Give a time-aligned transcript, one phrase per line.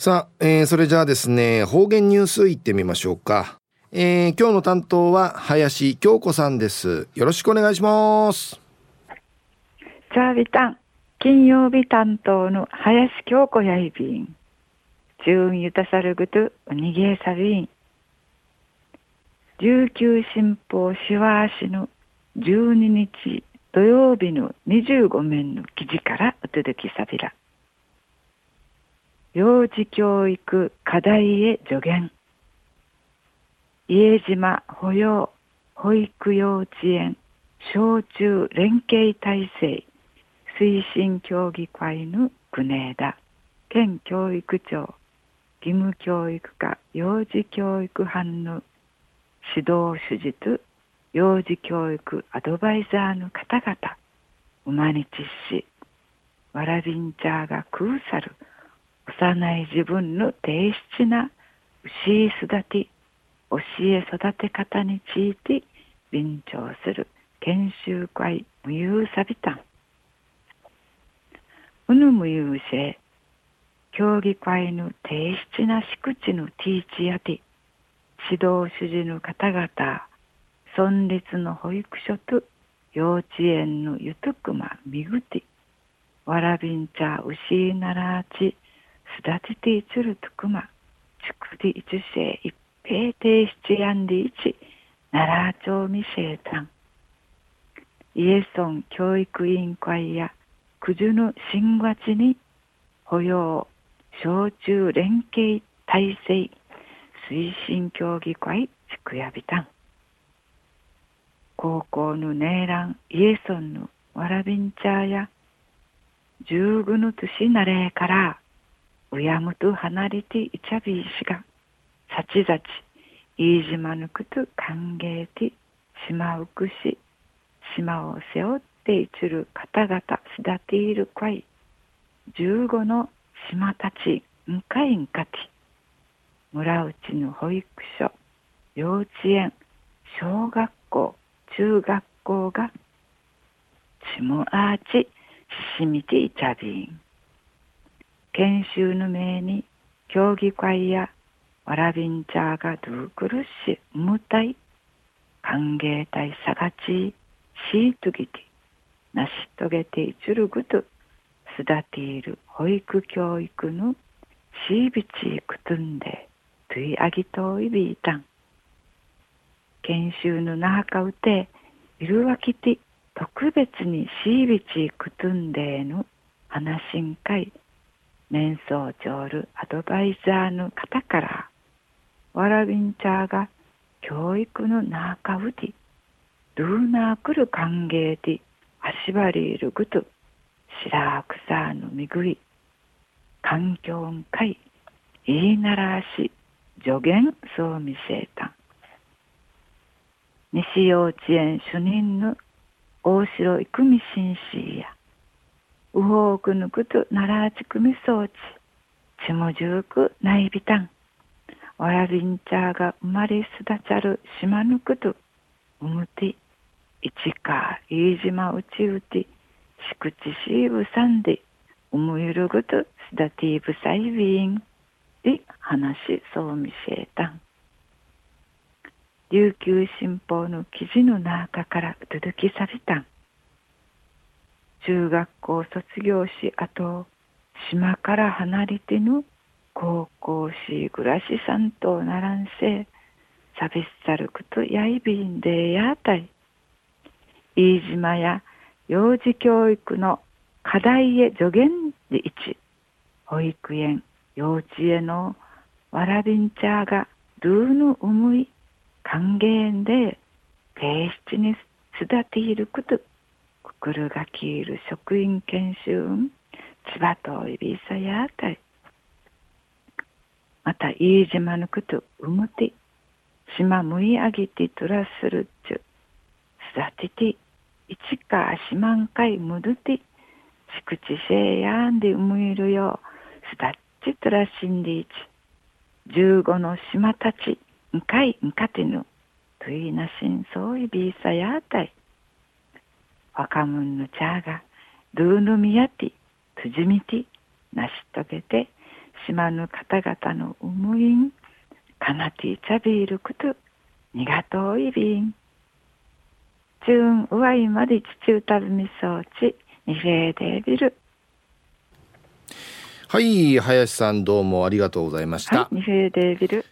[0.00, 3.58] さあ、えー、それじゃあですね、方言ニュースいってみましょうか。
[3.90, 7.08] えー、今日の担当は林京子さんです。
[7.16, 8.60] よろしくお願いします。
[10.12, 10.78] チャービタン、
[11.18, 14.36] 金曜日担当の林京子やいびん。
[15.26, 17.68] 中ゆたさるぐと、おにげさびん。
[19.58, 21.88] 琉球新報しわしの
[22.36, 23.42] 12日
[23.72, 27.34] 土曜日の25面の記事からお届けさびら。
[29.34, 32.10] 幼児教育課題へ助言。
[33.86, 35.30] 家島保養
[35.74, 37.16] 保育幼稚園
[37.72, 39.84] 小中連携体制
[40.58, 43.16] 推進協議会の国枝
[43.68, 44.94] 県教育長
[45.60, 48.62] 義務教育課幼児教育班の
[49.54, 50.60] 指導主実
[51.12, 53.96] 幼児教育アドバイザーの方々
[54.66, 55.08] うまにち
[55.54, 55.66] し
[56.52, 58.34] わらびんちゃーが空さる
[59.20, 61.30] 幼い自分の低質な
[61.84, 62.88] 牛育て
[63.50, 65.64] 教え育て方について
[66.10, 67.08] 勉強する
[67.40, 69.60] 研修会無有サビタン
[71.88, 72.98] うぬ無有性
[73.92, 77.40] 競技会の低質な敷地のティーチやて
[78.30, 79.68] 指導主事の方々
[80.76, 82.44] 村立の保育所と
[82.92, 85.42] 幼稚園のゆとくまみぐて
[86.24, 88.56] わらびんちゃうしいならち
[89.18, 94.32] すだてていつるとくまちくりいつせ一平定七やんで一
[95.10, 96.66] 奈良町未生誕
[98.14, 100.32] イエソン教育委員会や
[100.80, 102.36] 九十の新月に
[103.04, 103.66] 保養
[104.22, 106.50] 小中連携体制
[107.28, 109.68] 推進協議会ちくやびたん。
[111.56, 115.28] 高校のネーランイエソンのわらびんちゃーや
[116.48, 118.40] 十五の年なれから
[119.10, 121.42] うやむと離れていちゃびいしが
[122.10, 122.62] さちざち
[123.38, 125.52] 飯島ぬくと歓迎て
[126.06, 126.98] 島うくし
[127.76, 130.00] 島を背負っていちる方々
[130.36, 131.44] すだているかい
[132.36, 133.08] 十五の
[133.50, 135.38] 島たちんかいんかて
[136.52, 137.66] 村内の保育
[137.98, 138.10] 所
[138.74, 139.52] 幼稚園
[140.20, 141.14] 小学校
[141.56, 142.70] 中学校が
[144.16, 145.08] ちもあーち
[145.78, 147.00] ししみていちゃびん。
[148.38, 149.64] 研修の名に
[150.06, 151.10] 競技会や
[151.64, 154.54] わらびんちゃがドゥークルしむたい
[155.42, 157.12] 歓迎隊さがち
[157.72, 158.38] しいとぎて
[159.12, 160.84] 成し遂げていちるぐと
[161.56, 163.96] すだている保育教育の
[164.68, 165.08] しいびち
[165.44, 166.28] くとんで
[166.72, 168.24] といあぎといびいたん。
[169.82, 171.48] 研修のなはかうて
[171.98, 172.78] いるわきて
[173.16, 176.06] 特別にしいびちくとんでの
[176.46, 177.50] 話しんかい。
[178.30, 181.48] 面相長るアドバイザーの方から
[182.34, 183.48] わらびんちゃーが
[184.02, 185.72] 教育の中うて
[186.56, 188.40] ドゥーナーくる歓迎で
[188.80, 190.04] 足張りいるぐと
[190.84, 192.38] 白草のみぐい
[193.42, 194.58] 環境んかい
[195.26, 196.30] 言いならし
[196.84, 198.52] 助言そう見せた。
[200.52, 202.36] 西幼稚園主任の
[203.02, 204.86] 大城育美紳士や
[205.98, 208.32] ウホークヌクトナラーチクミ装置
[209.26, 209.32] ち。
[209.32, 210.88] もじゅうくないびたん。
[211.76, 215.16] わらびんちゃが生まれすだちゃる島ぬくと。
[215.80, 216.36] うむて
[217.02, 219.22] いちか飯島うちうて。
[219.22, 219.26] し
[219.98, 220.16] くち
[220.46, 221.42] しいぶさんで。
[221.90, 224.62] うむゆるぐとすだていぶさいびん。
[225.24, 225.96] で話
[226.32, 227.40] そうみせえたん。
[229.32, 233.06] 琉球新報の記事の中から届きされたん。
[234.86, 237.06] 中学校卒業しあと
[237.70, 239.24] 島から離れてぬ
[239.74, 242.86] 高校し暮らしさんとならんせ
[243.58, 246.28] サビスサルクとやいびんでやたい。
[247.56, 248.42] 飯島や
[248.86, 250.20] 幼児教育の
[250.62, 252.56] 課題へ助言で一。
[253.26, 254.02] 保育園
[254.36, 255.34] 幼稚園の
[255.90, 257.08] わらびんちゃが
[257.40, 258.48] ルーヌうむい
[259.02, 260.18] 歓迎で
[260.76, 261.56] 提出に
[261.98, 263.00] すだていること。
[263.80, 266.30] くるがきいる職員研修
[266.94, 268.58] 千葉といびさやあたい
[270.64, 272.72] また飯島のことうむて
[273.56, 275.80] 島むいあげてとらするっちゅ
[276.72, 277.36] すだてて
[277.88, 280.02] いちかしまんかいむどてし
[280.84, 283.00] くちせいやんでうむいるよ
[283.50, 283.72] すだっ
[284.04, 285.08] ちとらしんでいち
[286.14, 287.58] 十五の島たち
[287.96, 289.06] んかいんかてぬ
[289.60, 291.92] といなしんそういびさやあたい
[293.38, 294.62] 若者の茶が
[295.14, 296.12] ルーヌミヤティ、
[296.60, 297.24] トゥジミティ、
[297.72, 298.68] 成し遂げて、
[299.28, 301.30] 島の方々の思いん
[302.00, 303.54] かなていちゃびること
[304.12, 305.32] にがといびん。
[306.84, 309.54] チュンうわいまでちちうたぶみそうち
[309.86, 310.96] にフェーデービル。
[313.06, 316.64] はい林さんどうもありがとうございました、はい、ニフェーデービル